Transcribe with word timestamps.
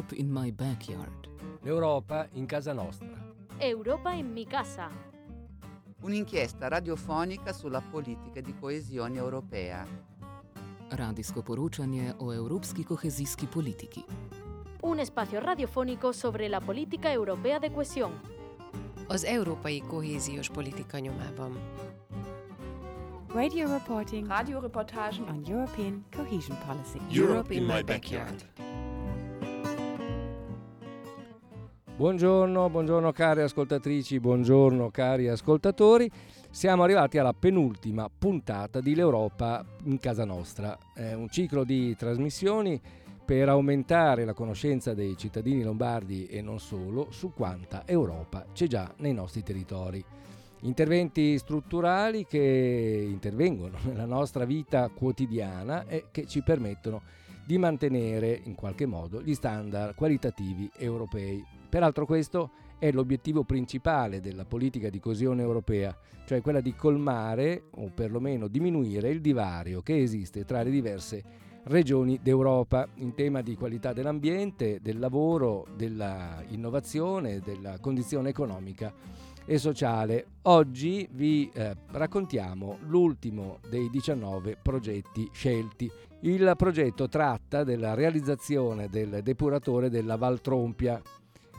Europe 0.00 0.16
in 0.16 0.30
my 0.32 0.50
backyard. 0.50 1.28
L'Europa 1.62 2.26
in 2.32 2.46
casa 2.46 2.72
nostra. 2.72 3.34
Europa 3.58 4.12
in 4.12 4.32
mi 4.32 4.46
casa. 4.46 4.88
Un'inchiesta 6.00 6.68
radiofonica 6.68 7.52
sulla 7.52 7.82
politica 7.82 8.40
di 8.40 8.54
coesione 8.58 9.18
europea. 9.18 9.86
Radijsko 10.88 11.42
poročanje 11.42 12.14
o 12.18 12.32
evropski 12.32 12.82
kohezijski 12.82 13.46
politiki. 13.46 14.04
Un 14.82 14.98
espacio 14.98 15.40
radiofónico 15.40 16.12
sobre 16.12 16.48
la 16.48 16.60
política 16.60 17.12
europea 17.12 17.58
de 17.58 17.70
cohesión. 17.70 18.12
Az 19.08 19.24
európai 19.24 19.82
kohéziós 19.86 20.48
politika 20.48 20.98
nyomában. 20.98 21.58
Radio 23.34 23.68
reporting 23.68 24.26
Radioreportagen 24.26 25.28
on 25.28 25.44
European 25.46 26.04
cohesion 26.16 26.56
policy. 26.66 27.20
Europe 27.20 27.54
in 27.54 27.66
my 27.66 27.82
backyard. 27.82 28.59
Buongiorno, 32.00 32.70
buongiorno 32.70 33.12
cari 33.12 33.42
ascoltatrici, 33.42 34.20
buongiorno 34.20 34.90
cari 34.90 35.28
ascoltatori. 35.28 36.10
Siamo 36.48 36.82
arrivati 36.82 37.18
alla 37.18 37.34
penultima 37.34 38.08
puntata 38.08 38.80
di 38.80 38.94
L'Europa 38.94 39.62
in 39.82 39.98
casa 39.98 40.24
nostra. 40.24 40.78
È 40.94 41.12
un 41.12 41.28
ciclo 41.28 41.62
di 41.62 41.94
trasmissioni 41.96 42.80
per 43.22 43.50
aumentare 43.50 44.24
la 44.24 44.32
conoscenza 44.32 44.94
dei 44.94 45.14
cittadini 45.18 45.62
lombardi 45.62 46.24
e 46.24 46.40
non 46.40 46.58
solo 46.58 47.08
su 47.10 47.34
quanta 47.34 47.82
Europa 47.84 48.46
c'è 48.54 48.66
già 48.66 48.90
nei 49.00 49.12
nostri 49.12 49.42
territori. 49.42 50.02
Interventi 50.60 51.36
strutturali 51.36 52.24
che 52.24 53.06
intervengono 53.10 53.76
nella 53.84 54.06
nostra 54.06 54.46
vita 54.46 54.88
quotidiana 54.88 55.84
e 55.86 56.06
che 56.10 56.24
ci 56.26 56.42
permettono 56.42 57.02
di 57.44 57.58
mantenere 57.58 58.40
in 58.44 58.54
qualche 58.54 58.86
modo 58.86 59.20
gli 59.20 59.34
standard 59.34 59.94
qualitativi 59.94 60.70
europei. 60.78 61.59
Peraltro 61.70 62.04
questo 62.04 62.50
è 62.80 62.90
l'obiettivo 62.90 63.44
principale 63.44 64.20
della 64.20 64.44
politica 64.44 64.90
di 64.90 64.98
coesione 64.98 65.42
europea, 65.42 65.96
cioè 66.26 66.40
quella 66.40 66.60
di 66.60 66.74
colmare 66.74 67.66
o 67.76 67.92
perlomeno 67.94 68.48
diminuire 68.48 69.08
il 69.10 69.20
divario 69.20 69.80
che 69.80 70.02
esiste 70.02 70.44
tra 70.44 70.62
le 70.62 70.70
diverse 70.70 71.22
regioni 71.64 72.18
d'Europa 72.20 72.88
in 72.96 73.14
tema 73.14 73.40
di 73.40 73.54
qualità 73.54 73.92
dell'ambiente, 73.92 74.80
del 74.82 74.98
lavoro, 74.98 75.66
dell'innovazione, 75.76 77.38
della 77.38 77.78
condizione 77.78 78.30
economica 78.30 78.92
e 79.44 79.58
sociale. 79.58 80.26
Oggi 80.42 81.08
vi 81.12 81.50
eh, 81.52 81.76
raccontiamo 81.92 82.78
l'ultimo 82.86 83.58
dei 83.68 83.88
19 83.90 84.56
progetti 84.60 85.28
scelti. 85.32 85.90
Il 86.22 86.52
progetto 86.56 87.08
tratta 87.08 87.62
della 87.62 87.94
realizzazione 87.94 88.88
del 88.88 89.20
depuratore 89.22 89.88
della 89.88 90.16
Valtrompia 90.16 91.00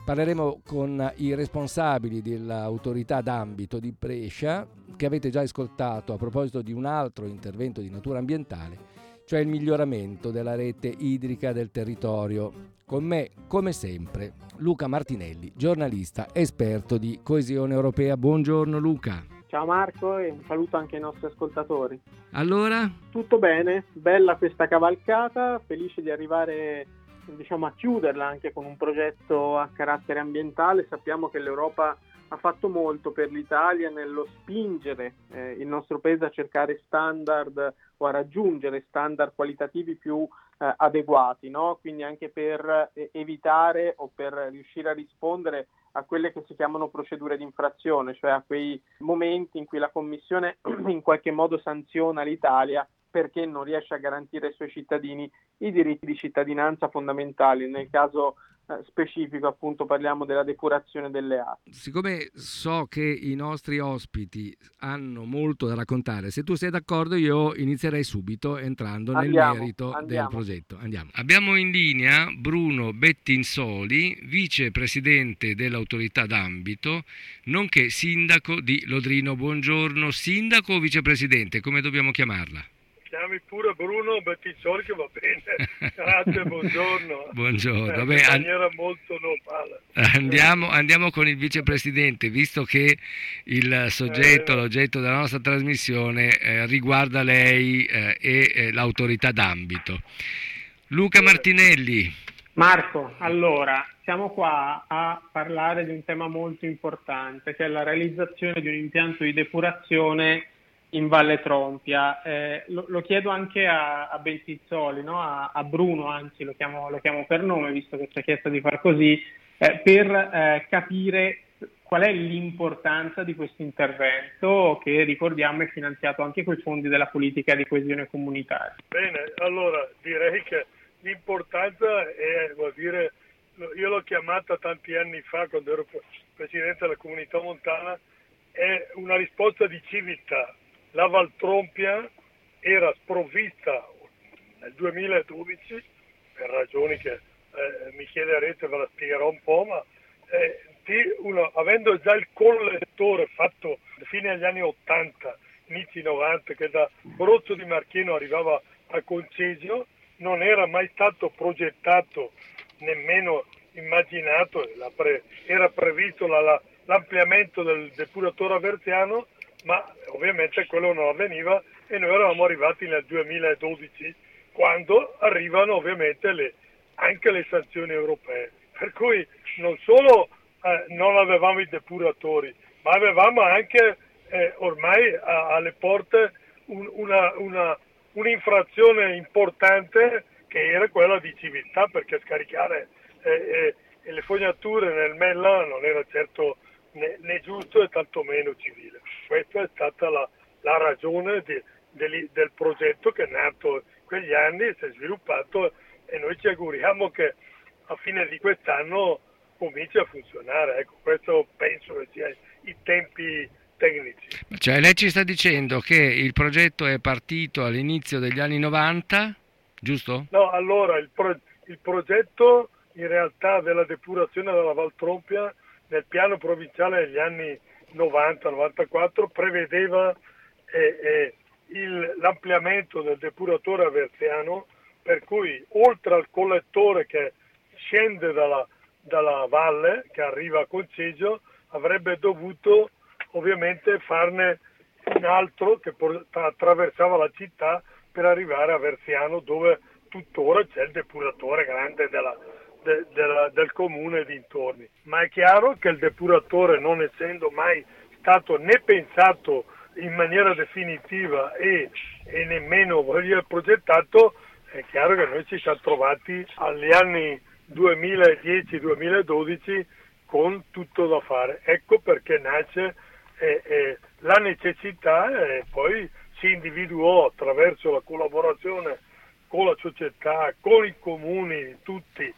Parleremo 0.04 0.62
con 0.66 1.12
i 1.18 1.32
responsabili 1.32 2.22
dell'autorità 2.22 3.20
d'ambito 3.20 3.78
di 3.78 3.94
Brescia, 3.96 4.66
che 4.96 5.06
avete 5.06 5.30
già 5.30 5.42
ascoltato 5.42 6.12
a 6.12 6.16
proposito 6.16 6.60
di 6.60 6.72
un 6.72 6.86
altro 6.86 7.26
intervento 7.26 7.80
di 7.80 7.88
natura 7.88 8.18
ambientale, 8.18 8.76
cioè 9.24 9.38
il 9.38 9.46
miglioramento 9.46 10.32
della 10.32 10.56
rete 10.56 10.88
idrica 10.88 11.52
del 11.52 11.70
territorio. 11.70 12.52
Con 12.84 13.04
me, 13.04 13.30
come 13.46 13.70
sempre, 13.70 14.32
Luca 14.56 14.88
Martinelli, 14.88 15.52
giornalista 15.54 16.26
esperto 16.32 16.98
di 16.98 17.20
coesione 17.22 17.72
europea. 17.72 18.16
Buongiorno 18.16 18.78
Luca. 18.78 19.24
Ciao 19.46 19.66
Marco 19.66 20.18
e 20.18 20.30
un 20.30 20.42
saluto 20.48 20.78
anche 20.78 20.96
ai 20.96 21.02
nostri 21.02 21.26
ascoltatori. 21.26 22.00
Allora? 22.32 22.90
Tutto 23.10 23.38
bene, 23.38 23.84
bella 23.92 24.34
questa 24.36 24.66
cavalcata, 24.66 25.60
felice 25.64 26.02
di 26.02 26.10
arrivare 26.10 26.86
diciamo, 27.24 27.66
a 27.66 27.72
chiuderla 27.72 28.26
anche 28.26 28.52
con 28.52 28.64
un 28.64 28.76
progetto 28.76 29.58
a 29.58 29.68
carattere 29.72 30.18
ambientale. 30.18 30.86
Sappiamo 30.88 31.28
che 31.28 31.38
l'Europa 31.38 31.96
ha 32.28 32.36
fatto 32.36 32.68
molto 32.68 33.12
per 33.12 33.30
l'Italia 33.30 33.90
nello 33.90 34.26
spingere 34.40 35.14
eh, 35.30 35.52
il 35.52 35.66
nostro 35.66 35.98
paese 35.98 36.24
a 36.24 36.30
cercare 36.30 36.82
standard 36.86 37.74
o 37.98 38.06
a 38.06 38.10
raggiungere 38.10 38.86
standard 38.88 39.34
qualitativi 39.34 39.96
più 39.96 40.26
eh, 40.58 40.74
adeguati, 40.76 41.50
no? 41.50 41.78
quindi 41.80 42.02
anche 42.02 42.30
per 42.30 42.90
eh, 42.94 43.10
evitare 43.12 43.94
o 43.98 44.10
per 44.14 44.32
riuscire 44.50 44.88
a 44.88 44.94
rispondere 44.94 45.68
a 45.92 46.04
quelle 46.04 46.32
che 46.32 46.42
si 46.46 46.54
chiamano 46.54 46.88
procedure 46.88 47.36
di 47.36 47.42
infrazione, 47.42 48.14
cioè 48.14 48.30
a 48.30 48.42
quei 48.46 48.82
momenti 49.00 49.58
in 49.58 49.66
cui 49.66 49.78
la 49.78 49.90
Commissione 49.90 50.56
in 50.86 51.02
qualche 51.02 51.30
modo 51.30 51.58
sanziona 51.58 52.22
l'Italia 52.22 52.86
perché 53.12 53.44
non 53.44 53.64
riesce 53.64 53.92
a 53.94 53.98
garantire 53.98 54.48
ai 54.48 54.54
suoi 54.54 54.70
cittadini 54.70 55.30
i 55.58 55.70
diritti 55.70 56.06
di 56.06 56.16
cittadinanza 56.16 56.88
fondamentali. 56.88 57.68
Nel 57.68 57.90
caso 57.90 58.36
eh, 58.64 58.84
specifico 58.86 59.48
appunto 59.48 59.86
parliamo 59.86 60.24
della 60.24 60.44
depurazione 60.44 61.10
delle 61.10 61.40
acque. 61.40 61.72
Siccome 61.72 62.30
so 62.32 62.86
che 62.88 63.02
i 63.02 63.34
nostri 63.34 63.80
ospiti 63.80 64.56
hanno 64.78 65.24
molto 65.24 65.66
da 65.66 65.74
raccontare, 65.74 66.30
se 66.30 66.42
tu 66.44 66.54
sei 66.54 66.70
d'accordo 66.70 67.16
io 67.16 67.54
inizierei 67.54 68.04
subito 68.04 68.56
entrando 68.56 69.12
Andiamo, 69.14 69.52
nel 69.52 69.60
merito 69.60 69.92
andiamo. 69.92 70.28
del 70.28 70.36
progetto. 70.36 70.78
Andiamo. 70.80 71.10
Abbiamo 71.14 71.56
in 71.56 71.70
linea 71.70 72.28
Bruno 72.34 72.92
Bettinsoli, 72.92 74.20
vicepresidente 74.22 75.54
dell'autorità 75.54 76.24
d'ambito, 76.26 77.02
nonché 77.44 77.90
sindaco 77.90 78.60
di 78.60 78.84
Lodrino. 78.86 79.34
Buongiorno, 79.34 80.10
sindaco 80.12 80.74
o 80.74 80.78
vicepresidente, 80.78 81.60
come 81.60 81.80
dobbiamo 81.80 82.10
chiamarla? 82.10 82.64
Chiami 83.12 83.38
pure 83.46 83.74
Bruno 83.74 84.22
Bettizzoli 84.22 84.82
che 84.84 84.94
va 84.94 85.06
bene. 85.12 85.92
Grazie, 85.94 86.44
buongiorno. 86.44 87.28
Buongiorno. 87.32 87.92
Eh, 87.92 88.04
Beh, 88.06 88.14
in 88.14 88.24
an- 88.24 88.40
maniera 88.40 88.68
molto 88.74 89.18
normale. 89.20 89.82
Andiamo, 90.14 90.70
andiamo 90.70 91.10
con 91.10 91.28
il 91.28 91.36
vicepresidente, 91.36 92.30
visto 92.30 92.64
che 92.64 92.96
il 93.44 93.86
soggetto, 93.90 94.52
Eh. 94.52 94.56
l'oggetto 94.56 95.00
della 95.00 95.18
nostra 95.18 95.40
trasmissione 95.40 96.38
eh, 96.38 96.64
riguarda 96.64 97.22
lei 97.22 97.84
eh, 97.84 98.16
e 98.18 98.50
eh, 98.54 98.72
l'autorità 98.72 99.30
d'ambito. 99.30 100.00
Luca 100.88 101.20
Martinelli, 101.20 102.10
Marco, 102.54 103.14
allora 103.18 103.86
siamo 104.04 104.30
qua 104.30 104.86
a 104.88 105.20
parlare 105.30 105.84
di 105.84 105.90
un 105.90 106.02
tema 106.04 106.28
molto 106.28 106.64
importante 106.64 107.54
che 107.54 107.66
è 107.66 107.68
la 107.68 107.82
realizzazione 107.82 108.60
di 108.62 108.68
un 108.68 108.74
impianto 108.74 109.24
di 109.24 109.32
depurazione 109.34 110.46
in 110.94 111.08
Valle 111.08 111.40
Trompia. 111.40 112.22
Eh, 112.22 112.64
lo, 112.68 112.84
lo 112.88 113.02
chiedo 113.02 113.30
anche 113.30 113.66
a, 113.66 114.08
a 114.08 114.18
Bentizzoli, 114.18 115.02
no? 115.02 115.20
a, 115.20 115.50
a 115.52 115.64
Bruno, 115.64 116.06
anzi 116.06 116.44
lo 116.44 116.54
chiamo, 116.54 116.90
lo 116.90 116.98
chiamo 116.98 117.24
per 117.26 117.42
nome, 117.42 117.72
visto 117.72 117.96
che 117.96 118.08
ci 118.10 118.18
ha 118.18 118.22
chiesto 118.22 118.48
di 118.48 118.60
far 118.60 118.80
così, 118.80 119.22
eh, 119.58 119.80
per 119.84 120.10
eh, 120.10 120.66
capire 120.68 121.42
qual 121.82 122.02
è 122.02 122.12
l'importanza 122.12 123.22
di 123.22 123.34
questo 123.34 123.60
intervento 123.60 124.80
che 124.82 125.04
ricordiamo 125.04 125.62
è 125.62 125.68
finanziato 125.68 126.22
anche 126.22 126.42
con 126.42 126.54
i 126.54 126.62
fondi 126.62 126.88
della 126.88 127.06
politica 127.06 127.54
di 127.54 127.66
coesione 127.66 128.06
comunitaria. 128.06 128.76
Bene, 128.88 129.32
allora 129.36 129.86
direi 130.00 130.42
che 130.42 130.64
l'importanza 131.00 132.08
è, 132.08 132.52
vuol 132.54 132.72
dire, 132.74 133.12
io 133.76 133.88
l'ho 133.90 134.02
chiamata 134.02 134.56
tanti 134.56 134.96
anni 134.96 135.20
fa 135.20 135.46
quando 135.48 135.70
ero 135.70 135.86
presidente 136.34 136.78
della 136.80 136.96
comunità 136.96 137.40
montana, 137.40 137.98
è 138.52 138.88
una 138.94 139.16
risposta 139.16 139.66
di 139.66 139.80
civiltà. 139.86 140.54
La 140.92 141.06
Valtrompia 141.06 142.08
era 142.60 142.92
sprovvista 143.02 143.86
nel 144.60 144.72
2012, 144.74 145.82
per 146.34 146.50
ragioni 146.50 146.96
che 146.98 147.12
eh, 147.12 147.92
mi 147.96 148.04
chiederete, 148.06 148.66
ve 148.68 148.76
la 148.76 148.88
spiegherò 148.92 149.28
un 149.30 149.40
po', 149.42 149.64
ma 149.64 149.82
eh, 150.30 150.60
di 150.84 151.00
uno, 151.20 151.50
avendo 151.54 151.98
già 152.00 152.14
il 152.14 152.28
collettore 152.32 153.26
fatto 153.34 153.78
fine 154.04 154.30
agli 154.30 154.44
anni 154.44 154.60
80, 154.62 155.38
inizi 155.66 156.02
90, 156.02 156.54
che 156.54 156.68
da 156.68 156.88
Brozzo 157.02 157.54
di 157.54 157.64
Marchino 157.64 158.14
arrivava 158.14 158.60
a 158.88 159.02
Concesio, 159.02 159.86
non 160.16 160.42
era 160.42 160.66
mai 160.66 160.88
stato 160.92 161.30
progettato, 161.30 162.32
nemmeno 162.78 163.44
immaginato, 163.72 164.68
era 165.46 165.68
previsto 165.70 166.26
la- 166.26 166.40
la- 166.40 166.62
l'ampliamento 166.84 167.62
del 167.62 167.90
depuratore 167.94 168.54
averziano, 168.54 169.26
ma 169.62 169.84
ovviamente 170.08 170.66
quello 170.66 170.92
non 170.92 171.08
avveniva 171.08 171.62
e 171.86 171.98
noi 171.98 172.14
eravamo 172.14 172.44
arrivati 172.44 172.86
nel 172.86 173.04
2012, 173.06 174.14
quando 174.52 175.16
arrivano 175.20 175.76
ovviamente 175.76 176.32
le- 176.32 176.54
anche 176.96 177.30
le 177.30 177.46
sanzioni 177.48 177.92
europee. 177.92 178.50
Per 178.78 178.92
cui 178.92 179.26
non 179.58 179.76
solo 179.78 180.28
eh, 180.64 180.84
non 180.94 181.16
avevamo 181.16 181.58
i 181.60 181.68
depuratori, 181.68 182.54
ma 182.82 182.92
avevamo 182.92 183.40
anche 183.42 183.96
eh, 184.30 184.54
ormai 184.58 185.14
a- 185.14 185.48
alle 185.54 185.72
porte 185.72 186.32
un- 186.66 186.88
una- 186.92 187.32
una- 187.36 187.78
un'infrazione 188.12 189.16
importante 189.16 190.24
che 190.48 190.70
era 190.70 190.88
quella 190.88 191.18
di 191.18 191.34
civiltà, 191.38 191.86
perché 191.90 192.20
scaricare 192.24 192.88
eh, 193.24 193.74
eh, 194.04 194.10
le 194.12 194.22
fognature 194.22 194.92
nel 194.92 195.14
Mella 195.14 195.64
non 195.66 195.84
era 195.84 196.02
certo 196.10 196.56
né, 196.92 197.16
né 197.20 197.40
giusto 197.40 197.82
e 197.82 197.88
tantomeno 197.88 198.54
civile. 198.56 199.00
Questa 199.26 199.62
è 199.62 199.68
stata 199.72 200.08
la, 200.08 200.28
la 200.60 200.76
ragione 200.78 201.42
di- 201.44 201.62
deli- 201.90 202.28
del 202.32 202.50
progetto 202.54 203.10
che 203.12 203.24
è 203.24 203.30
nato 203.30 203.76
in 203.76 204.04
quegli 204.04 204.32
anni, 204.32 204.74
si 204.78 204.84
è 204.84 204.90
sviluppato 204.92 205.72
e 206.06 206.18
noi 206.18 206.36
ci 206.38 206.48
auguriamo 206.48 207.10
che 207.10 207.34
a 207.86 207.96
fine 207.96 208.26
di 208.28 208.38
quest'anno 208.38 209.20
cominci 209.56 209.98
a 209.98 210.04
funzionare. 210.04 210.78
Ecco, 210.78 210.96
questo 211.02 211.46
penso 211.56 211.94
che 211.94 212.08
sia 212.12 212.36
i 212.62 212.76
tempi 212.82 213.48
tecnici. 213.76 214.28
Cioè 214.58 214.80
lei 214.80 214.94
ci 214.94 215.10
sta 215.10 215.22
dicendo 215.22 215.80
che 215.80 215.96
il 215.96 216.32
progetto 216.32 216.86
è 216.86 216.98
partito 216.98 217.64
all'inizio 217.64 218.18
degli 218.18 218.40
anni 218.40 218.58
90, 218.58 219.34
giusto? 219.80 220.26
No, 220.30 220.50
allora 220.50 220.98
il, 220.98 221.10
pro- 221.12 221.38
il 221.66 221.78
progetto 221.78 222.70
in 222.94 223.08
realtà 223.08 223.60
della 223.60 223.84
depurazione 223.84 224.52
della 224.52 224.72
Valtrompia 224.72 225.52
nel 225.92 226.06
piano 226.08 226.38
provinciale 226.38 227.04
degli 227.04 227.18
anni 227.18 227.58
90-94 227.94 229.26
prevedeva 229.30 230.10
eh, 230.72 230.98
eh, 231.02 231.34
il, 231.66 232.14
l'ampliamento 232.18 233.02
del 233.02 233.18
depuratore 233.18 233.84
averziano 233.84 234.66
per 235.02 235.22
cui 235.24 235.62
oltre 235.70 236.14
al 236.14 236.28
collettore 236.30 237.04
che 237.06 237.34
scende 237.74 238.32
dalla, 238.32 238.66
dalla 239.02 239.46
valle 239.48 240.06
che 240.12 240.22
arriva 240.22 240.60
a 240.60 240.66
Conceggio 240.66 241.42
avrebbe 241.68 242.18
dovuto 242.18 242.88
ovviamente 243.32 243.98
farne 244.00 244.60
un 245.04 245.24
altro 245.24 245.78
che 245.78 245.94
attraversava 246.30 247.16
la 247.18 247.30
città 247.34 247.82
per 248.10 248.24
arrivare 248.24 248.72
a 248.72 248.78
Verziano 248.78 249.40
dove 249.40 249.78
tuttora 250.08 250.64
c'è 250.66 250.84
il 250.84 250.92
depuratore 250.92 251.64
grande 251.64 252.08
della, 252.08 252.36
de, 252.82 253.06
de, 253.12 253.50
del 253.52 253.72
comune 253.72 254.24
dintorni. 254.24 254.88
Ma 255.04 255.22
è 255.22 255.28
chiaro 255.28 255.76
che 255.78 255.88
il 255.88 255.98
depuratore 255.98 256.78
non 256.78 257.02
essendo 257.02 257.50
mai 257.50 257.84
stato 258.18 258.56
né 258.58 258.80
pensato 258.84 259.64
in 259.96 260.14
maniera 260.14 260.54
definitiva 260.54 261.52
e, 261.54 261.90
e 262.24 262.44
nemmeno 262.44 263.02
voglio, 263.02 263.42
progettato, 263.46 264.34
è 264.70 264.84
chiaro 264.90 265.16
che 265.16 265.26
noi 265.26 265.44
ci 265.46 265.58
siamo 265.58 265.80
trovati 265.80 266.46
agli 266.56 266.92
anni 266.92 267.40
2010-2012 267.72 269.84
con 270.26 270.64
tutto 270.70 271.06
da 271.06 271.20
fare. 271.20 271.60
Ecco 271.64 271.98
perché 271.98 272.38
nasce 272.38 272.94
eh, 273.38 273.62
eh, 273.64 273.98
la 274.20 274.36
necessità 274.36 275.46
e 275.46 275.64
poi 275.70 276.08
si 276.38 276.52
individuò 276.52 277.26
attraverso 277.26 277.92
la 277.92 278.00
collaborazione 278.02 278.98
con 279.48 279.66
la 279.66 279.74
società, 279.78 280.54
con 280.60 280.86
i 280.86 280.94
comuni, 280.98 281.76
tutti, 281.82 282.32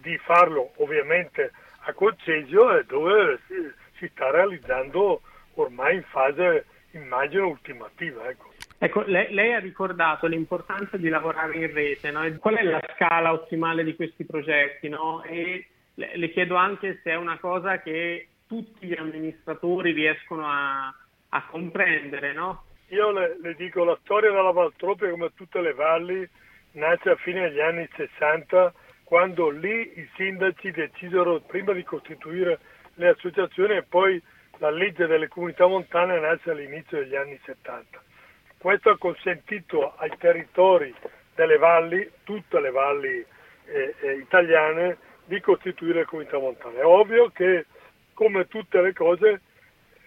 di 0.00 0.16
farlo 0.18 0.72
ovviamente 0.76 1.52
a 1.84 1.92
Colcegio 1.92 2.76
e 2.76 2.84
dove 2.84 3.38
si, 3.46 3.54
si 3.96 4.08
sta 4.12 4.30
realizzando 4.30 5.22
ormai 5.54 5.96
in 5.96 6.02
fase, 6.04 6.66
immagino, 6.92 7.48
ultimativa. 7.48 8.28
Ecco. 8.28 8.48
Ecco, 8.82 9.02
lei, 9.06 9.32
lei, 9.34 9.52
ha 9.52 9.58
ricordato 9.58 10.26
l'importanza 10.26 10.96
di 10.96 11.10
lavorare 11.10 11.54
in 11.56 11.70
rete, 11.70 12.10
no? 12.10 12.22
qual 12.38 12.56
è 12.56 12.62
la 12.62 12.80
scala 12.94 13.30
ottimale 13.30 13.84
di 13.84 13.94
questi 13.94 14.24
progetti? 14.24 14.88
No? 14.88 15.22
E 15.24 15.66
le, 15.94 16.16
le, 16.16 16.30
chiedo 16.30 16.54
anche 16.54 17.00
se 17.02 17.10
è 17.10 17.14
una 17.14 17.38
cosa 17.38 17.82
che 17.82 18.28
tutti 18.46 18.86
gli 18.86 18.96
amministratori 18.96 19.92
riescono 19.92 20.46
a, 20.46 20.86
a 21.28 21.46
comprendere. 21.50 22.32
No? 22.32 22.64
Io 22.88 23.10
le, 23.10 23.36
le, 23.42 23.54
dico, 23.54 23.84
la 23.84 23.98
storia 24.02 24.30
della 24.30 24.50
Valtropia, 24.50 25.10
come 25.10 25.30
tutte 25.34 25.60
le 25.60 25.74
valli, 25.74 26.26
nasce 26.72 27.10
a 27.10 27.16
fine 27.16 27.50
degli 27.50 27.60
anni 27.60 27.86
60, 27.94 28.72
quando 29.10 29.48
lì 29.48 29.98
i 29.98 30.08
sindaci 30.14 30.70
decisero 30.70 31.40
prima 31.40 31.72
di 31.72 31.82
costituire 31.82 32.60
le 32.94 33.08
associazioni 33.08 33.74
e 33.74 33.82
poi 33.82 34.22
la 34.58 34.70
legge 34.70 35.08
delle 35.08 35.26
comunità 35.26 35.66
montane 35.66 36.20
nasce 36.20 36.52
all'inizio 36.52 36.98
degli 36.98 37.16
anni 37.16 37.36
70 37.44 38.02
questo 38.60 38.90
ha 38.90 38.98
consentito 38.98 39.94
ai 39.96 40.14
territori 40.18 40.94
delle 41.34 41.56
valli, 41.56 42.08
tutte 42.22 42.60
le 42.60 42.70
valli 42.70 43.24
eh, 43.64 43.94
eh, 43.98 44.12
italiane, 44.18 44.98
di 45.24 45.40
costituire 45.40 46.00
le 46.00 46.04
comunità 46.04 46.38
montane. 46.38 46.78
È 46.78 46.84
ovvio 46.84 47.30
che, 47.30 47.64
come 48.12 48.46
tutte 48.48 48.82
le 48.82 48.92
cose, 48.92 49.40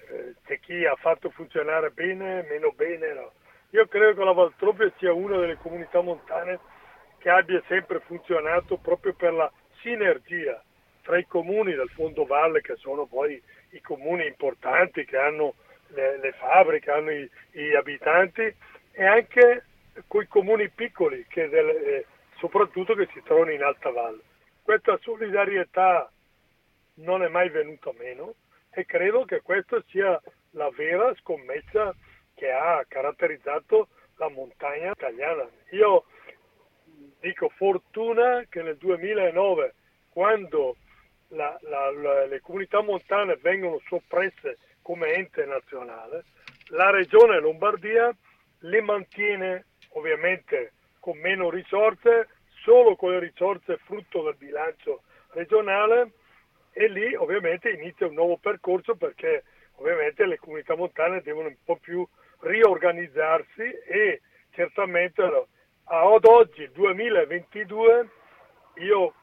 eh, 0.07 0.35
c'è 0.45 0.59
chi 0.59 0.85
ha 0.85 0.95
fatto 0.95 1.31
funzionare 1.31 1.89
bene, 1.89 2.45
meno 2.47 2.71
bene. 2.75 3.13
No. 3.13 3.31
Io 3.71 3.88
credo 3.88 4.13
che 4.13 4.23
la 4.23 4.33
Valtropia 4.33 4.91
sia 4.97 5.11
una 5.13 5.38
delle 5.38 5.57
comunità 5.57 6.01
montane 6.01 6.59
che 7.24 7.30
abbia 7.30 7.64
sempre 7.70 8.02
funzionato 8.02 8.75
proprio 8.75 9.14
per 9.14 9.31
la 9.31 9.50
sinergia 9.80 10.62
tra 11.04 11.18
i 11.18 11.25
comuni 11.25 11.74
del 11.74 11.88
fondo 11.92 12.25
valle, 12.25 12.60
che 12.60 12.75
sono 12.75 13.06
poi 13.06 13.42
i 13.70 13.80
comuni 13.80 14.28
importanti 14.28 15.06
che 15.06 15.16
hanno 15.16 15.54
le, 15.94 16.18
le 16.18 16.34
fabbriche, 16.34 16.92
hanno 16.92 17.12
i, 17.12 17.30
gli 17.52 17.74
abitanti 17.75 18.54
e 18.92 19.06
anche 19.06 19.64
quei 20.06 20.28
comuni 20.28 20.68
piccoli, 20.68 21.25
che 21.30 21.48
del, 21.48 21.70
eh, 21.70 22.06
soprattutto 22.40 22.94
che 22.94 23.08
si 23.14 23.24
trovano 23.24 23.52
in 23.52 23.64
alta 23.64 23.90
valle. 23.90 24.20
Questa 24.62 25.00
solidarietà 25.02 26.12
non 26.96 27.24
è 27.24 27.30
mai 27.30 27.48
venuta 27.48 27.94
meno 27.98 28.34
e 28.70 28.86
credo 28.86 29.24
che 29.24 29.40
questa 29.40 29.81
sia 29.88 30.22
la 30.52 30.70
vera 30.75 31.16
scommessa 31.22 31.96
che 32.36 32.52
ha 32.52 32.84
caratterizzato 32.86 33.88
la 34.18 34.28
montagna 34.28 34.92
italiana. 34.92 35.48
Io 35.70 36.04
dico 37.24 37.48
fortuna 37.56 38.44
che 38.50 38.62
nel 38.62 38.75
2009, 38.75 39.74
quando 40.10 40.75
la, 41.30 41.58
la, 41.62 41.90
la, 41.90 42.25
le 42.25 42.42
comunità 42.42 42.81
montane 42.81 43.38
vengono 43.42 43.81
soppresse 43.88 44.58
come 44.81 45.14
ente 45.14 45.46
nazionale, 45.46 46.25
la 46.72 46.90
regione 46.90 47.40
Lombardia 47.40 48.14
le 48.60 48.81
mantiene 48.81 49.66
ovviamente 49.92 50.74
con 51.00 51.18
meno 51.18 51.50
risorse, 51.50 52.28
solo 52.62 52.98
con 52.98 53.12
le 53.12 53.20
risorse 53.20 53.78
frutto 53.86 54.24
del 54.24 54.36
bilancio 54.36 55.04
regionale 55.30 56.12
e 56.72 56.90
lì 56.90 57.16
ovviamente 57.16 57.70
inizia 57.70 58.08
un 58.08 58.16
nuovo 58.16 58.36
percorso 58.36 58.96
perché 58.96 59.44
ovviamente 59.75 60.25
le 60.25 60.38
comunità 60.38 60.75
montane 60.75 61.22
devono 61.22 61.48
un 61.48 61.58
po' 61.64 61.78
più 61.78 62.06
riorganizzarsi 62.40 63.62
e 63.62 64.22
certamente 64.52 65.22
ad 65.85 66.25
oggi, 66.25 66.69
2022, 66.71 68.09
io 68.75 69.13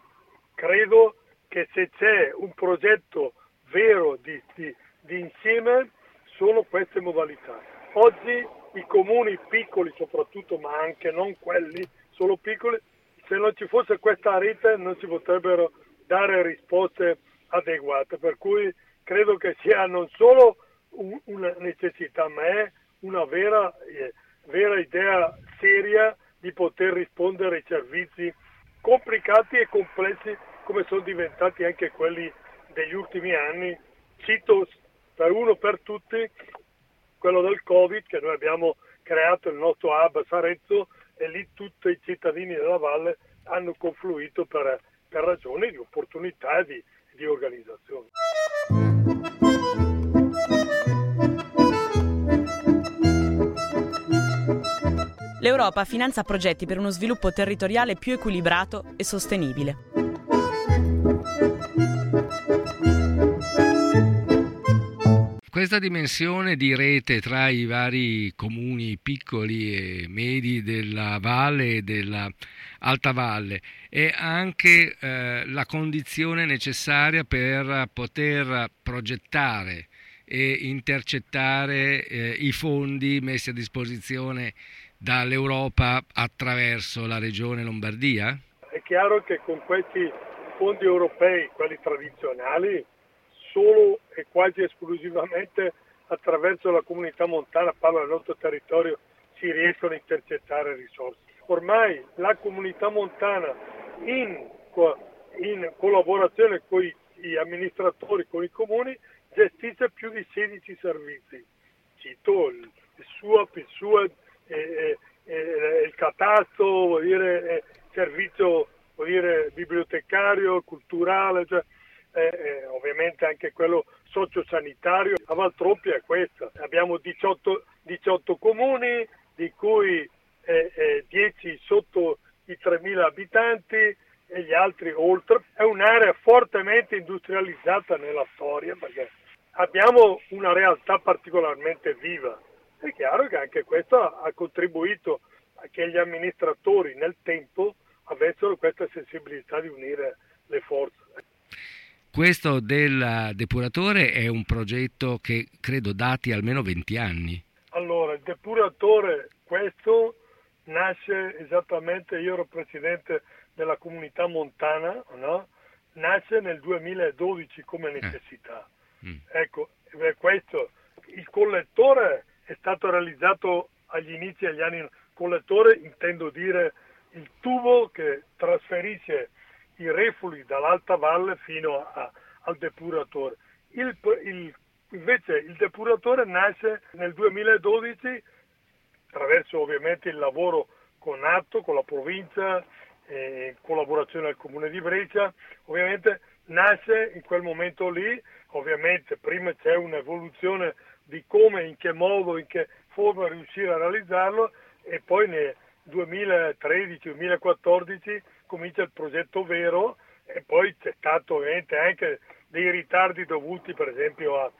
credo 0.55 1.15
che 1.49 1.69
se 1.73 1.91
c'è 1.91 2.33
un 2.35 2.53
progetto 2.53 3.33
vero 3.71 4.17
di, 4.23 4.41
di 4.55 4.75
di 5.01 5.19
insieme 5.19 5.91
sono 6.37 6.63
queste 6.63 7.01
modalità. 7.01 7.61
Oggi 7.95 8.47
i 8.75 8.85
comuni 8.87 9.39
piccoli 9.49 9.93
soprattutto, 9.97 10.59
ma 10.59 10.79
anche 10.79 11.11
non 11.11 11.37
quelli 11.39 11.87
solo 12.11 12.37
piccoli, 12.37 12.79
se 13.27 13.37
non 13.37 13.55
ci 13.55 13.67
fosse 13.67 13.99
questa 13.99 14.39
rete 14.39 14.77
non 14.77 14.97
si 14.99 15.07
potrebbero 15.07 15.73
dare 16.07 16.43
risposte 16.43 17.19
adeguate, 17.49 18.19
per 18.19 18.37
cui 18.39 18.73
credo 19.03 19.37
che 19.37 19.57
sia 19.61 19.87
non 19.87 20.09
solo 20.17 20.57
un, 20.91 21.19
una 21.25 21.55
necessità, 21.59 22.29
ma 22.29 22.43
è 22.43 22.73
una 23.01 23.25
vera, 23.25 23.73
eh, 23.87 24.13
vera 24.45 24.79
idea 24.79 25.30
poter 26.61 26.93
rispondere 26.93 27.57
ai 27.57 27.65
servizi 27.67 28.31
complicati 28.83 29.57
e 29.57 29.67
complessi 29.67 30.37
come 30.65 30.85
sono 30.89 31.01
diventati 31.01 31.65
anche 31.65 31.91
quelli 31.91 32.31
degli 32.75 32.93
ultimi 32.93 33.35
anni. 33.35 33.75
Cito 34.19 34.69
per 35.15 35.31
uno 35.31 35.55
per 35.57 35.81
tutti 35.83 36.31
quello 37.17 37.41
del 37.41 37.63
Covid 37.63 38.05
che 38.07 38.21
noi 38.21 38.35
abbiamo 38.35 38.77
creato 39.03 39.49
il 39.49 39.57
nostro 39.57 39.89
hub 39.89 40.23
Sarezzo 40.27 40.89
e 41.17 41.31
lì 41.31 41.49
tutti 41.55 41.89
i 41.89 41.99
cittadini 42.05 42.55
della 42.55 42.77
valle 42.77 43.17
hanno 43.45 43.75
confluito 43.79 44.45
per, 44.45 44.79
per 45.09 45.25
ragioni 45.25 45.71
di 45.71 45.79
opportunità 45.79 46.59
e 46.59 46.65
di, 46.67 46.85
di 47.13 47.25
organizzazione. 47.25 48.09
L'Europa 55.41 55.87
finanzia 55.87 56.23
progetti 56.23 56.67
per 56.67 56.79
uno 56.79 56.91
sviluppo 56.91 57.33
territoriale 57.33 57.97
più 57.97 58.13
equilibrato 58.13 58.93
e 58.97 59.05
sostenibile. 59.05 59.77
Questa 65.49 65.79
dimensione 65.79 66.57
di 66.57 66.75
rete 66.75 67.21
tra 67.21 67.49
i 67.49 67.65
vari 67.65 68.33
comuni 68.37 68.99
piccoli 68.99 69.75
e 69.75 70.05
medi 70.09 70.63
della 70.63 71.19
valle 71.21 71.77
e 71.77 71.83
della 71.83 72.31
alta 72.81 73.13
valle 73.13 73.61
è 73.89 74.13
anche 74.15 74.97
eh, 74.99 75.45
la 75.47 75.65
condizione 75.65 76.45
necessaria 76.45 77.25
per 77.25 77.89
poter 77.93 78.71
progettare 78.83 79.89
e 80.25 80.53
intercettare 80.61 82.07
eh, 82.07 82.31
i 82.39 82.53
fondi 82.53 83.19
messi 83.21 83.51
a 83.51 83.53
disposizione 83.53 84.55
dall'Europa 85.01 86.03
attraverso 86.13 87.07
la 87.07 87.19
regione 87.19 87.65
Lombardia? 87.65 88.39
È 88.69 88.83
chiaro 88.83 89.23
che 89.23 89.41
con 89.43 89.63
questi 89.65 90.13
fondi 90.59 90.85
europei, 90.85 91.49
quelli 91.55 91.79
tradizionali, 91.83 92.85
solo 93.53 94.01
e 94.15 94.27
quasi 94.31 94.63
esclusivamente 94.63 95.73
attraverso 96.09 96.71
la 96.71 96.83
comunità 96.83 97.25
montana, 97.27 97.73
parlo 97.77 98.01
del 98.01 98.09
nostro 98.09 98.37
territorio, 98.37 98.99
si 99.39 99.51
riescono 99.51 99.93
a 99.93 99.97
intercettare 99.97 100.77
risorse. 100.77 101.19
Ormai 101.47 102.05
la 102.17 102.37
comunità 102.37 102.91
montana 102.91 103.55
in 104.05 104.49
in 105.39 105.73
collaborazione 105.77 106.63
con 106.69 106.81
gli 106.81 107.37
amministratori, 107.37 108.27
con 108.29 108.43
i 108.45 108.51
comuni, 108.51 108.97
gestisce 109.35 109.91
più 109.91 110.11
di 110.11 110.25
16 110.33 110.79
servizi. 110.81 111.45
Cito 111.97 112.49
il, 112.49 112.71
SUAP, 113.19 113.57
il 113.57 113.67
SUAD, 113.77 114.11
eh, 114.51 114.99
eh, 115.25 115.83
il 115.87 115.95
catasto, 115.95 116.99
dire, 117.01 117.65
servizio 117.93 118.69
dire, 119.05 119.51
bibliotecario, 119.55 120.63
culturale, 120.63 121.47
cioè, 121.47 121.63
eh, 122.13 122.67
ovviamente 122.67 123.25
anche 123.27 123.53
quello 123.53 123.85
sociosanitario. 124.05 125.15
A 125.27 125.35
Valtroppia 125.35 125.95
è 125.95 126.03
questa. 126.05 126.51
Abbiamo 126.61 126.99
18, 126.99 127.65
18 127.83 128.37
comuni, 128.37 129.07
di 129.35 129.51
cui 129.53 130.09
10 131.09 131.61
sotto 131.63 132.19
i 132.47 132.59
3.000 132.61 133.05
abitanti 133.05 133.77
e 133.77 134.43
gli 134.43 134.53
altri 134.53 134.93
oltre. 134.95 135.45
È 135.55 135.63
un'area 135.63 136.13
fortemente 136.21 136.97
industrializzata 136.97 137.97
nella 137.97 138.27
storia 138.35 138.77
perché 138.79 139.11
abbiamo 139.53 140.21
una 140.31 140.53
realtà 140.53 140.99
particolarmente 140.99 141.95
viva. 141.95 142.39
È 142.81 142.93
chiaro 142.95 143.27
che 143.29 143.37
anche 143.37 143.63
questo 143.63 144.01
ha 144.01 144.33
contribuito 144.33 145.21
a 145.57 145.69
che 145.71 145.91
gli 145.91 145.99
amministratori 145.99 146.95
nel 146.95 147.17
tempo 147.23 147.75
avessero 148.05 148.57
questa 148.57 148.89
sensibilità 148.93 149.61
di 149.61 149.69
unire 149.69 150.17
le 150.47 150.61
forze. 150.61 150.97
Questo 152.11 152.59
del 152.59 153.33
depuratore 153.35 154.13
è 154.13 154.27
un 154.27 154.45
progetto 154.45 155.19
che 155.23 155.47
credo 155.61 155.93
dati 155.93 156.33
almeno 156.33 156.63
20 156.63 156.97
anni. 156.97 157.45
Allora, 157.71 158.15
il 158.15 158.23
depuratore 158.23 159.29
questo 159.45 160.17
nasce 160.65 161.39
esattamente, 161.39 162.19
io 162.19 162.33
ero 162.33 162.47
presidente 162.47 163.23
della 163.55 163.77
comunità 163.77 164.27
montana, 164.27 165.05
no? 165.17 165.49
nasce 165.93 166.41
nel 166.41 166.61
2012 166.61 167.63
come 167.63 167.91
eh. 167.91 168.01
necessità. 168.01 168.69
Eh. 169.03 169.07
Mm. 169.07 169.17
Ecco, 169.33 169.69
questo, 170.19 170.71
il 171.15 171.29
collettore 171.29 172.25
è 172.51 172.57
stato 172.59 172.91
realizzato 172.91 173.69
agli 173.87 174.13
inizi 174.13 174.45
degli 174.45 174.61
anni, 174.61 174.85
collettore 175.15 175.75
intendo 175.75 176.31
dire 176.31 176.73
il 177.11 177.31
tubo 177.39 177.91
che 177.91 178.25
trasferisce 178.37 179.31
i 179.77 179.89
reflui 179.89 180.45
dall'alta 180.45 180.97
valle 180.97 181.37
fino 181.45 181.87
a, 181.93 182.11
al 182.43 182.57
depuratore. 182.57 183.37
Il, 183.71 183.97
il, 184.25 184.53
invece 184.91 185.37
il 185.37 185.55
depuratore 185.55 186.25
nasce 186.25 186.83
nel 186.93 187.15
2012 187.15 188.23
attraverso 189.07 189.61
ovviamente 189.61 190.09
il 190.09 190.17
lavoro 190.17 190.67
con 190.99 191.25
Atto, 191.25 191.63
con 191.63 191.77
la 191.77 191.85
provincia, 191.85 192.65
in 193.09 193.55
collaborazione 193.63 194.29
al 194.29 194.37
comune 194.37 194.71
di 194.71 194.81
Brescia, 194.81 195.33
ovviamente 195.67 196.21
nasce 196.47 197.13
in 197.15 197.23
quel 197.23 197.43
momento 197.43 197.91
lì, 197.91 198.21
ovviamente 198.49 199.17
prima 199.17 199.53
c'è 199.55 199.75
un'evoluzione 199.75 200.75
di 201.11 201.23
come, 201.27 201.67
in 201.67 201.77
che 201.77 201.93
modo, 201.93 202.39
in 202.39 202.47
che 202.47 202.69
forma 202.89 203.29
riuscire 203.29 203.71
a 203.73 203.77
realizzarlo 203.77 204.51
e 204.85 205.03
poi 205.05 205.29
nel 205.29 205.55
2013-2014 205.91 208.23
comincia 208.47 208.81
il 208.83 208.93
progetto 208.93 209.45
vero 209.45 209.99
e 210.25 210.43
poi 210.47 210.75
c'è 210.79 210.95
stato 210.97 211.35
ovviamente 211.35 211.77
anche 211.77 212.21
dei 212.47 212.71
ritardi 212.71 213.27
dovuti 213.27 213.75
per 213.75 213.89
esempio 213.89 214.41
a, 214.41 214.51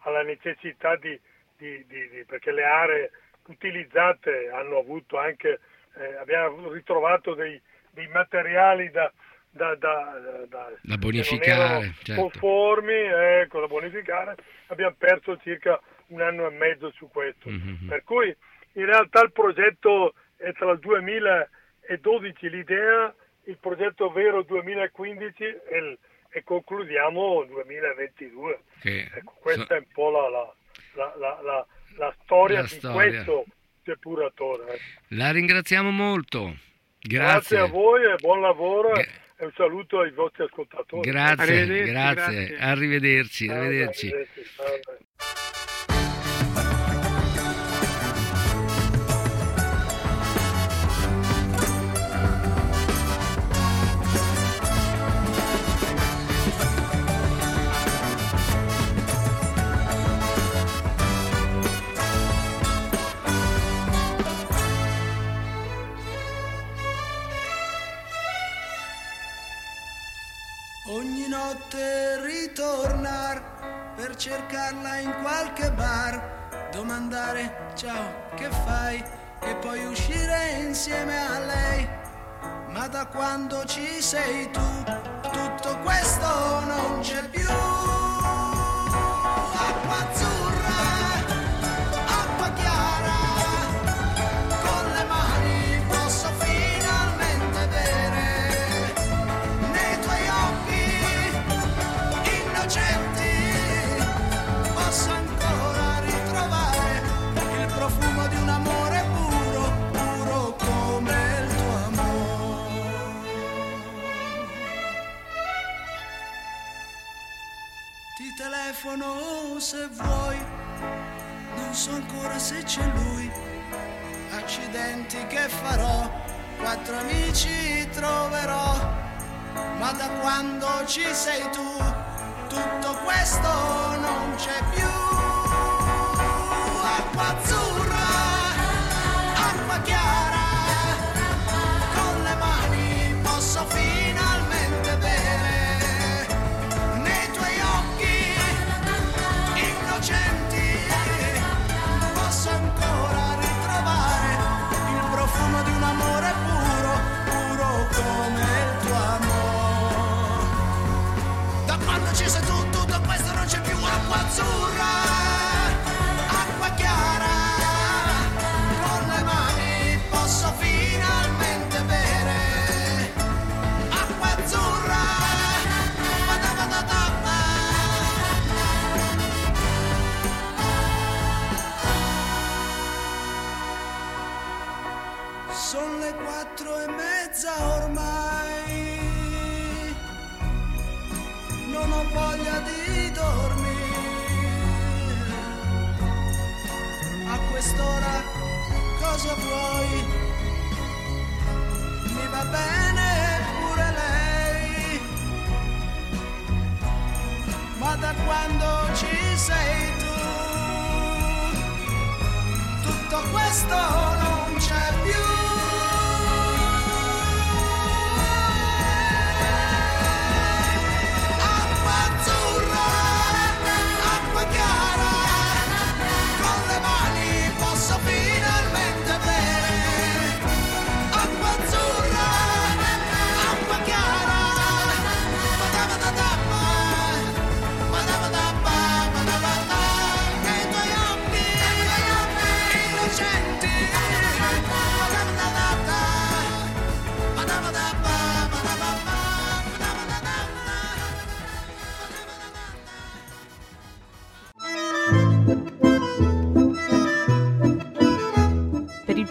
alla 0.00 0.22
necessità 0.22 0.96
di, 0.96 1.18
di, 1.56 1.82
di, 1.86 2.08
di, 2.10 2.24
perché 2.24 2.52
le 2.52 2.64
aree 2.64 3.10
utilizzate 3.46 4.50
hanno 4.50 4.78
avuto 4.78 5.16
anche, 5.18 5.60
eh, 5.96 6.16
abbiamo 6.16 6.70
ritrovato 6.70 7.34
dei, 7.34 7.58
dei 7.90 8.08
materiali 8.08 8.90
da, 8.90 9.12
da, 9.50 9.74
da, 9.76 10.44
da, 10.48 10.72
da 10.80 10.96
bonificare, 10.96 11.92
certo. 12.02 12.22
conformi, 12.22 12.94
ecco, 12.94 13.60
da 13.60 13.66
bonificare, 13.66 14.34
abbiamo 14.66 14.94
perso 14.98 15.36
circa 15.38 15.80
un 16.08 16.20
anno 16.20 16.46
e 16.46 16.50
mezzo 16.50 16.90
su 16.92 17.08
questo. 17.08 17.50
Mm-hmm. 17.50 17.88
Per 17.88 18.04
cui 18.04 18.34
in 18.72 18.86
realtà 18.86 19.22
il 19.22 19.32
progetto 19.32 20.14
è 20.36 20.52
tra 20.52 20.70
il 20.72 20.78
2012 20.78 22.50
l'idea, 22.50 23.14
il 23.44 23.58
progetto 23.58 24.10
vero 24.10 24.42
2015 24.42 25.42
e, 25.42 25.78
il, 25.78 25.98
e 26.30 26.42
concludiamo 26.42 27.44
2022. 27.44 28.60
Che 28.80 29.10
ecco, 29.14 29.34
questa 29.40 29.66
so... 29.66 29.74
è 29.74 29.78
un 29.78 29.86
po' 29.92 30.10
la, 30.10 30.54
la, 30.94 31.40
la, 31.42 31.66
la 31.96 32.14
storia 32.22 32.62
di 32.62 32.68
storia. 32.68 32.94
questo 32.94 33.44
depuratore. 33.82 34.78
La 35.08 35.30
ringraziamo 35.30 35.90
molto. 35.90 36.54
Grazie. 37.00 37.56
grazie 37.56 37.58
a 37.58 37.66
voi 37.66 38.02
e 38.04 38.16
buon 38.16 38.40
lavoro. 38.40 38.92
Gra- 38.92 39.06
e 39.36 39.44
un 39.44 39.52
saluto 39.54 40.00
ai 40.00 40.12
vostri 40.12 40.44
ascoltatori. 40.44 41.10
Grazie, 41.10 41.42
arrivederci, 41.42 41.90
grazie. 41.90 42.14
grazie. 42.14 42.58
Arrivederci, 42.58 43.48
arrivederci. 43.48 44.08
arrivederci. 44.08 46.03
Notte 71.28 72.20
ritornar 72.22 73.92
per 73.94 74.16
cercarla 74.16 74.98
in 74.98 75.14
qualche 75.22 75.70
bar, 75.70 76.68
domandare 76.72 77.72
ciao 77.74 78.28
che 78.34 78.48
fai 78.64 79.02
e 79.40 79.54
poi 79.56 79.84
uscire 79.84 80.60
insieme 80.60 81.26
a 81.26 81.38
lei. 81.38 81.88
Ma 82.68 82.88
da 82.88 83.06
quando 83.06 83.64
ci 83.64 84.00
sei 84.00 84.50
tu, 84.50 84.82
tutto 85.30 85.78
questo 85.78 86.60
non 86.64 87.00
c'è 87.00 87.22
più. 87.28 87.83
Bene 202.50 203.40
pure 203.52 203.92
lei, 204.00 205.00
ma 207.78 207.96
da 207.96 208.12
quando 208.24 208.66
ci 208.94 209.36
sei 209.36 209.92
tu, 209.98 210.14
tutto 212.82 213.22
questo 213.30 213.76
non 213.76 214.33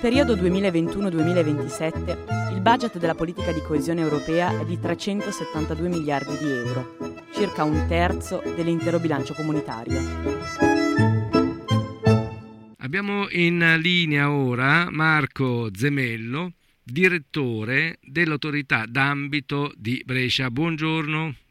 periodo 0.04 0.36
2021-2027 0.36 2.54
il 2.54 2.60
budget 2.60 2.98
della 2.98 3.16
politica 3.16 3.54
di 3.54 3.62
coesione 3.62 4.02
europea 4.02 4.60
è 4.60 4.66
di 4.66 4.78
372 4.78 5.88
miliardi 5.88 6.38
di 6.40 6.52
euro, 6.52 6.98
circa 7.34 7.64
un 7.64 7.86
terzo 7.88 8.44
dell'intero 8.54 9.00
bilancio 9.00 9.34
comunitario. 9.34 10.02
Abbiamo 12.80 13.30
in 13.30 13.78
linea 13.80 14.30
ora 14.30 14.90
Marco 14.92 15.70
Zemello, 15.74 16.52
direttore 16.84 17.98
dell'autorità 18.02 18.84
d'ambito 18.86 19.72
di 19.78 20.04
Brescia. 20.06 20.52
Buongiorno. 20.52 21.43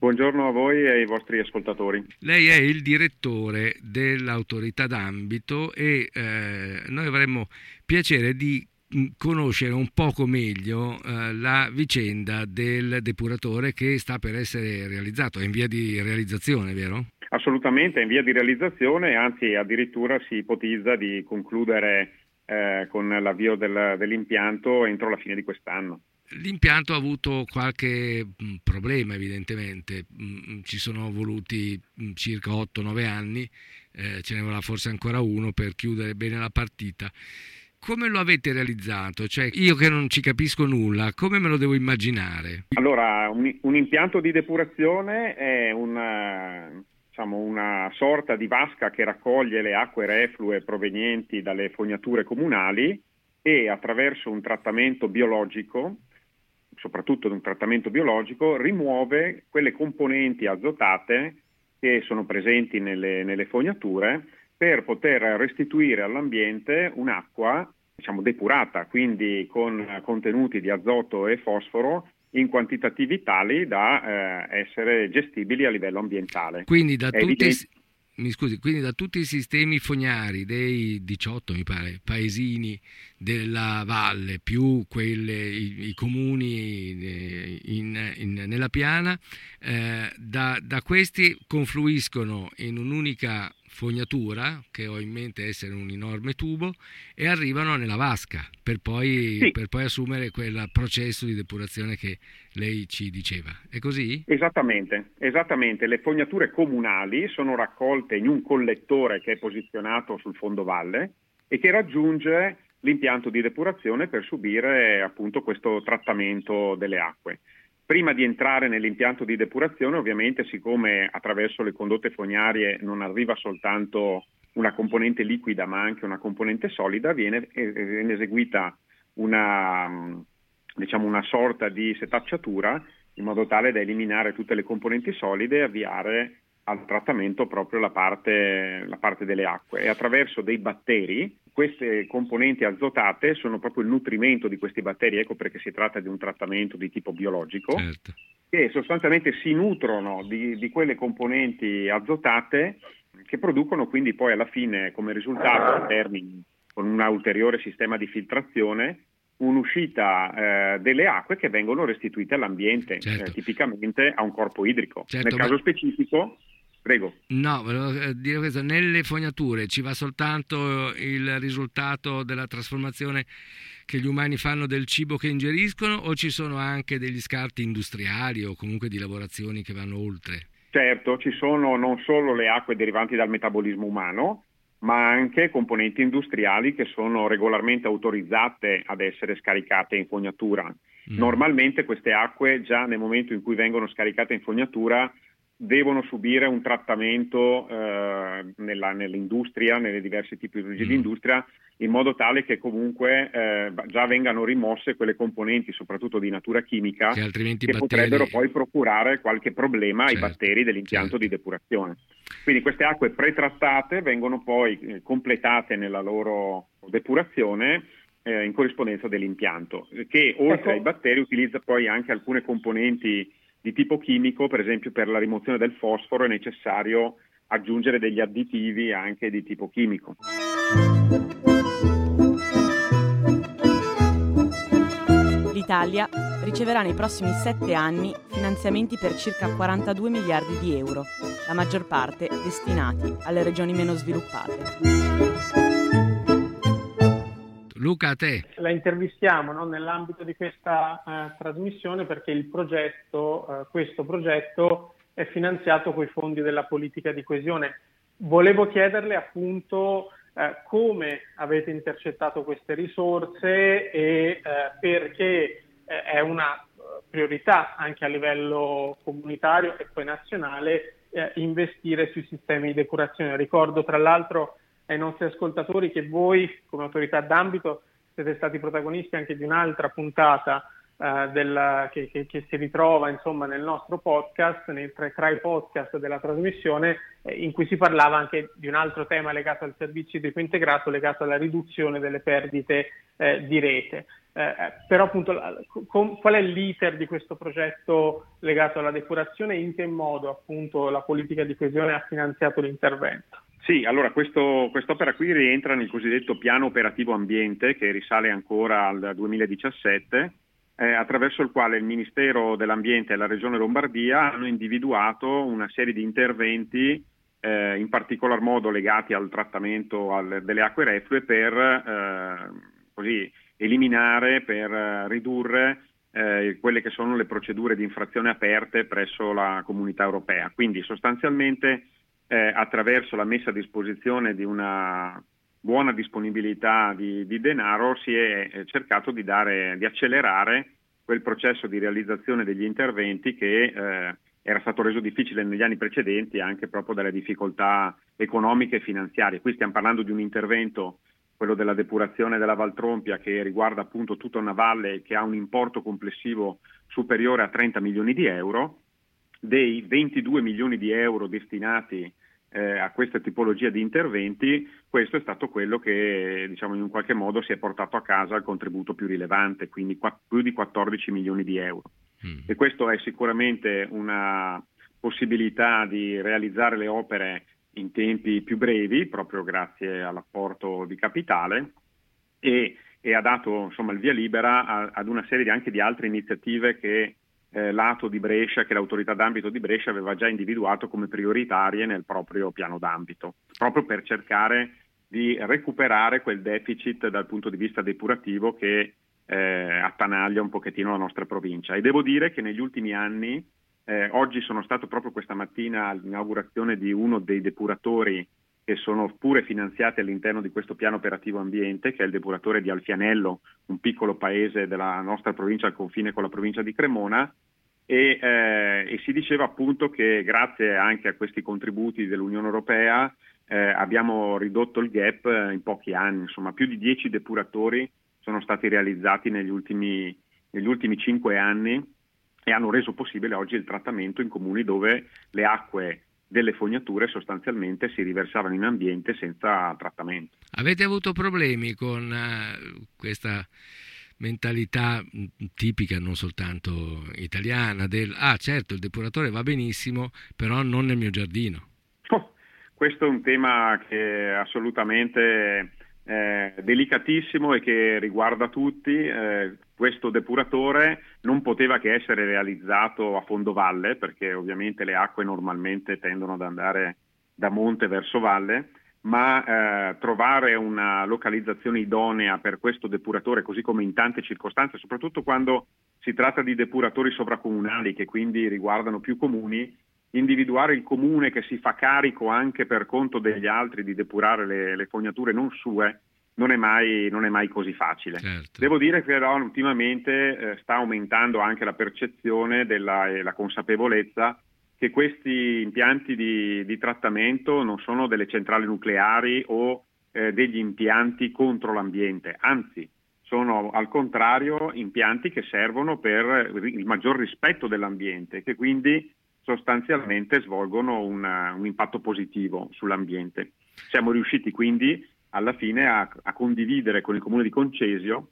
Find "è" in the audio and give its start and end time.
2.46-2.54, 15.38-15.44, 18.00-18.02, 45.34-45.70, 103.70-103.78, 109.32-109.38, 226.24-226.28, 255.14-255.24, 266.02-266.20, 296.34-296.40, 338.14-338.48, 365.16-365.20, 367.52-367.56, 372.90-372.98, 412.04-412.06, 453.06-453.08, 454.28-454.32, 486.50-486.56, 487.24-487.28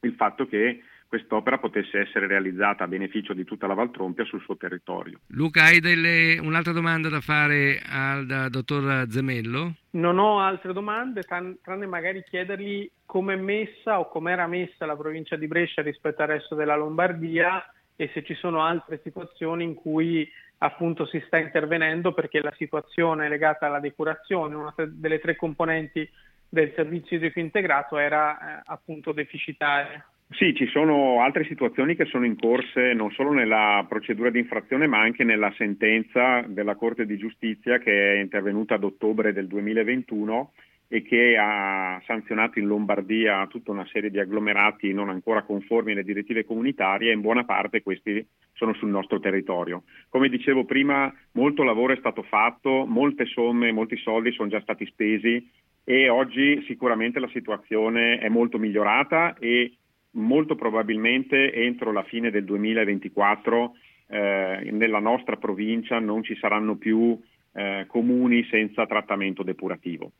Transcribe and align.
il 0.00 0.14
fatto 0.14 0.46
che 0.46 0.82
quest'opera 1.06 1.58
potesse 1.58 2.00
essere 2.00 2.26
realizzata 2.26 2.84
a 2.84 2.88
beneficio 2.88 3.34
di 3.34 3.44
tutta 3.44 3.68
la 3.68 3.74
Valtrompia 3.74 4.24
sul 4.24 4.40
suo 4.40 4.56
territorio. 4.56 5.20
Luca, 5.28 5.64
hai 5.64 5.78
delle, 5.78 6.38
un'altra 6.40 6.72
domanda 6.72 7.08
da 7.08 7.20
fare 7.20 7.80
al 7.88 8.26
da, 8.26 8.48
dottor 8.48 9.06
Zemello? 9.08 9.74
Non 9.90 10.18
ho 10.18 10.40
altre 10.40 10.72
domande, 10.72 11.22
tran- 11.22 11.58
tranne 11.62 11.86
magari 11.86 12.24
chiedergli 12.28 12.90
come 13.06 13.34
è 13.34 13.36
messa 13.36 14.00
o 14.00 14.08
come 14.08 14.32
era 14.32 14.48
messa 14.48 14.86
la 14.86 14.96
provincia 14.96 15.36
di 15.36 15.46
Brescia 15.46 15.82
rispetto 15.82 16.22
al 16.22 16.28
resto 16.28 16.56
della 16.56 16.76
Lombardia 16.76 17.64
e 17.94 18.10
se 18.12 18.24
ci 18.24 18.34
sono 18.34 18.62
altre 18.62 19.00
situazioni 19.04 19.62
in 19.62 19.74
cui 19.74 20.28
appunto 20.64 21.04
si 21.06 21.22
sta 21.26 21.38
intervenendo 21.38 22.12
perché 22.12 22.40
la 22.40 22.54
situazione 22.56 23.28
legata 23.28 23.66
alla 23.66 23.80
depurazione, 23.80 24.54
una 24.54 24.74
delle 24.76 25.20
tre 25.20 25.36
componenti 25.36 26.08
del 26.48 26.72
servizio 26.74 27.16
idrico 27.16 27.38
integrato, 27.38 27.98
era 27.98 28.58
eh, 28.58 28.62
appunto 28.64 29.12
deficitaria. 29.12 30.04
Sì, 30.30 30.54
ci 30.54 30.66
sono 30.68 31.22
altre 31.22 31.44
situazioni 31.44 31.94
che 31.94 32.06
sono 32.06 32.24
in 32.24 32.38
corse 32.38 32.94
non 32.94 33.10
solo 33.10 33.32
nella 33.32 33.84
procedura 33.86 34.30
di 34.30 34.38
infrazione 34.38 34.86
ma 34.86 34.98
anche 34.98 35.22
nella 35.22 35.52
sentenza 35.56 36.40
della 36.46 36.76
Corte 36.76 37.04
di 37.04 37.18
Giustizia 37.18 37.78
che 37.78 38.14
è 38.14 38.20
intervenuta 38.20 38.74
ad 38.74 38.84
ottobre 38.84 39.34
del 39.34 39.46
2021 39.46 40.52
e 40.94 41.02
che 41.02 41.36
ha 41.36 42.00
sanzionato 42.06 42.60
in 42.60 42.66
Lombardia 42.66 43.48
tutta 43.48 43.72
una 43.72 43.84
serie 43.90 44.10
di 44.10 44.20
agglomerati 44.20 44.92
non 44.92 45.08
ancora 45.08 45.42
conformi 45.42 45.90
alle 45.90 46.04
direttive 46.04 46.44
comunitarie 46.44 47.10
e 47.10 47.14
in 47.14 47.20
buona 47.20 47.42
parte 47.42 47.82
questi 47.82 48.24
sono 48.52 48.74
sul 48.74 48.90
nostro 48.90 49.18
territorio. 49.18 49.82
Come 50.08 50.28
dicevo 50.28 50.64
prima, 50.64 51.12
molto 51.32 51.64
lavoro 51.64 51.94
è 51.94 51.96
stato 51.96 52.22
fatto, 52.22 52.86
molte 52.86 53.26
somme, 53.26 53.72
molti 53.72 53.96
soldi 53.96 54.30
sono 54.30 54.48
già 54.48 54.60
stati 54.60 54.86
spesi 54.86 55.50
e 55.82 56.08
oggi 56.08 56.62
sicuramente 56.64 57.18
la 57.18 57.30
situazione 57.32 58.18
è 58.18 58.28
molto 58.28 58.58
migliorata 58.58 59.34
e 59.40 59.76
molto 60.12 60.54
probabilmente 60.54 61.52
entro 61.52 61.90
la 61.90 62.04
fine 62.04 62.30
del 62.30 62.44
2024 62.44 63.72
eh, 64.06 64.68
nella 64.70 65.00
nostra 65.00 65.38
provincia 65.38 65.98
non 65.98 66.22
ci 66.22 66.36
saranno 66.36 66.76
più 66.76 67.20
eh, 67.52 67.84
comuni 67.88 68.46
senza 68.48 68.86
trattamento 68.86 69.42
depurativo. 69.42 70.12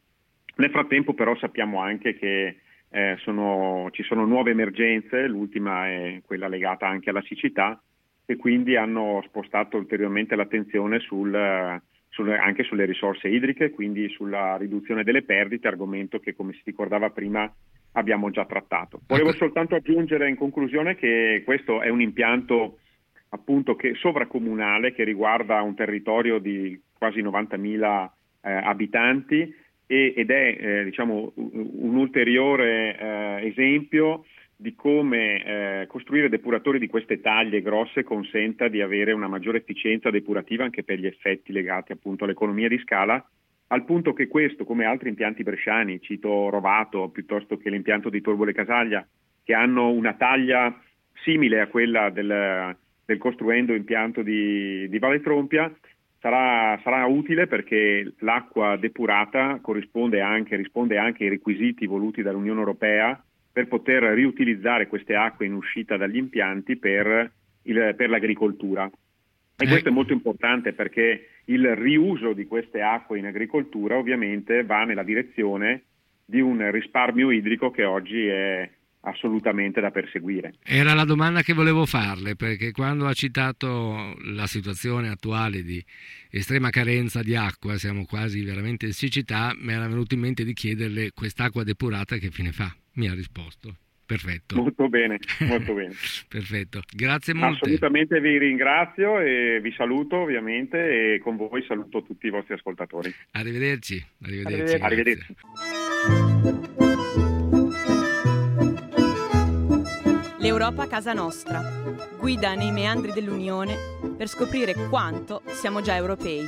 Nel 0.56 0.70
frattempo 0.70 1.14
però 1.14 1.36
sappiamo 1.36 1.80
anche 1.80 2.16
che 2.16 2.58
eh, 2.90 3.16
sono, 3.18 3.88
ci 3.90 4.04
sono 4.04 4.24
nuove 4.24 4.52
emergenze, 4.52 5.26
l'ultima 5.26 5.88
è 5.88 6.22
quella 6.24 6.46
legata 6.46 6.86
anche 6.86 7.10
alla 7.10 7.22
siccità 7.22 7.80
e 8.24 8.36
quindi 8.36 8.76
hanno 8.76 9.22
spostato 9.26 9.76
ulteriormente 9.76 10.36
l'attenzione 10.36 11.00
sul, 11.00 11.80
sul, 12.08 12.30
anche 12.30 12.62
sulle 12.62 12.84
risorse 12.84 13.28
idriche, 13.28 13.70
quindi 13.70 14.08
sulla 14.10 14.56
riduzione 14.56 15.02
delle 15.02 15.24
perdite, 15.24 15.66
argomento 15.66 16.20
che 16.20 16.34
come 16.34 16.52
si 16.52 16.62
ricordava 16.64 17.10
prima 17.10 17.52
abbiamo 17.92 18.30
già 18.30 18.44
trattato. 18.44 19.00
Volevo 19.08 19.30
ecco. 19.30 19.38
soltanto 19.38 19.74
aggiungere 19.74 20.28
in 20.28 20.36
conclusione 20.36 20.94
che 20.94 21.42
questo 21.44 21.82
è 21.82 21.88
un 21.88 22.00
impianto 22.00 22.78
appunto 23.30 23.74
che, 23.74 23.94
sovracomunale 23.96 24.92
che 24.92 25.02
riguarda 25.02 25.60
un 25.62 25.74
territorio 25.74 26.38
di 26.38 26.80
quasi 26.96 27.20
90.000 27.20 28.08
eh, 28.42 28.52
abitanti 28.52 29.62
ed 29.86 30.30
è 30.30 30.56
eh, 30.58 30.84
diciamo, 30.84 31.32
un 31.36 31.96
ulteriore 31.96 32.98
eh, 32.98 33.46
esempio 33.48 34.24
di 34.56 34.74
come 34.74 35.42
eh, 35.82 35.86
costruire 35.88 36.28
depuratori 36.28 36.78
di 36.78 36.86
queste 36.86 37.20
taglie 37.20 37.60
grosse 37.60 38.02
consenta 38.02 38.68
di 38.68 38.80
avere 38.80 39.12
una 39.12 39.28
maggiore 39.28 39.58
efficienza 39.58 40.10
depurativa 40.10 40.64
anche 40.64 40.84
per 40.84 40.98
gli 40.98 41.06
effetti 41.06 41.52
legati 41.52 41.92
appunto 41.92 42.24
all'economia 42.24 42.68
di 42.68 42.78
scala, 42.78 43.22
al 43.68 43.84
punto 43.84 44.12
che 44.12 44.28
questo, 44.28 44.64
come 44.64 44.84
altri 44.84 45.08
impianti 45.08 45.42
bresciani, 45.42 46.00
cito 46.00 46.48
Rovato 46.48 47.08
piuttosto 47.08 47.56
che 47.56 47.70
l'impianto 47.70 48.08
di 48.08 48.20
Torbole 48.20 48.52
Casaglia, 48.52 49.06
che 49.42 49.54
hanno 49.54 49.90
una 49.90 50.14
taglia 50.14 50.80
simile 51.22 51.60
a 51.60 51.66
quella 51.66 52.10
del, 52.10 52.76
del 53.04 53.18
costruendo 53.18 53.74
impianto 53.74 54.22
di, 54.22 54.88
di 54.88 54.98
Valle 54.98 55.20
Trompia, 55.20 55.72
sarà, 56.24 56.80
sarà, 56.82 57.04
utile 57.04 57.46
perché 57.46 58.14
l'acqua 58.20 58.78
depurata 58.78 59.58
corrisponde 59.60 60.22
anche, 60.22 60.56
risponde 60.56 60.96
anche 60.96 61.24
ai 61.24 61.28
requisiti 61.28 61.84
voluti 61.84 62.22
dall'Unione 62.22 62.60
Europea 62.60 63.22
per 63.52 63.68
poter 63.68 64.02
riutilizzare 64.14 64.86
queste 64.86 65.14
acque 65.14 65.44
in 65.44 65.52
uscita 65.52 65.98
dagli 65.98 66.16
impianti 66.16 66.76
per, 66.78 67.30
il, 67.62 67.94
per 67.94 68.08
l'agricoltura. 68.08 68.90
E 69.56 69.66
questo 69.68 69.90
è 69.90 69.92
molto 69.92 70.14
importante 70.14 70.72
perché 70.72 71.28
il 71.44 71.76
riuso 71.76 72.32
di 72.32 72.46
queste 72.46 72.80
acque 72.80 73.18
in 73.18 73.26
agricoltura 73.26 73.98
ovviamente 73.98 74.64
va 74.64 74.84
nella 74.84 75.04
direzione 75.04 75.82
di 76.24 76.40
un 76.40 76.70
risparmio 76.70 77.30
idrico 77.30 77.70
che 77.70 77.84
oggi 77.84 78.26
è 78.26 78.68
assolutamente 79.04 79.80
da 79.80 79.90
perseguire. 79.90 80.54
Era 80.62 80.94
la 80.94 81.04
domanda 81.04 81.42
che 81.42 81.52
volevo 81.52 81.86
farle, 81.86 82.36
perché 82.36 82.72
quando 82.72 83.06
ha 83.06 83.12
citato 83.12 84.14
la 84.24 84.46
situazione 84.46 85.08
attuale 85.08 85.62
di 85.62 85.84
estrema 86.30 86.70
carenza 86.70 87.22
di 87.22 87.36
acqua, 87.36 87.76
siamo 87.76 88.04
quasi 88.04 88.42
veramente 88.44 88.86
in 88.86 88.92
siccità, 88.92 89.54
mi 89.56 89.72
era 89.72 89.86
venuto 89.86 90.14
in 90.14 90.20
mente 90.20 90.44
di 90.44 90.52
chiederle 90.52 91.10
quest'acqua 91.12 91.62
depurata 91.64 92.16
che 92.16 92.30
fine 92.30 92.52
fa. 92.52 92.74
Mi 92.94 93.08
ha 93.08 93.14
risposto. 93.14 93.76
Perfetto. 94.06 94.56
Molto 94.56 94.88
bene, 94.88 95.18
molto 95.40 95.72
bene. 95.74 95.94
Perfetto, 96.28 96.82
grazie 96.94 97.32
molto. 97.32 97.64
Assolutamente 97.64 98.20
vi 98.20 98.38
ringrazio 98.38 99.18
e 99.18 99.60
vi 99.62 99.72
saluto 99.72 100.16
ovviamente 100.16 101.14
e 101.14 101.18
con 101.20 101.36
voi 101.36 101.64
saluto 101.66 102.02
tutti 102.02 102.26
i 102.26 102.30
vostri 102.30 102.54
ascoltatori. 102.54 103.12
Arrivederci. 103.32 104.04
Arrivederci. 104.22 104.74
Arrivederci. 104.76 105.34
L'Europa 110.44 110.82
a 110.82 110.86
casa 110.86 111.14
nostra. 111.14 111.62
Guida 112.18 112.54
nei 112.54 112.70
meandri 112.70 113.12
dell'Unione 113.12 113.78
per 114.14 114.28
scoprire 114.28 114.74
quanto 114.90 115.40
siamo 115.46 115.80
già 115.80 115.96
europei. 115.96 116.42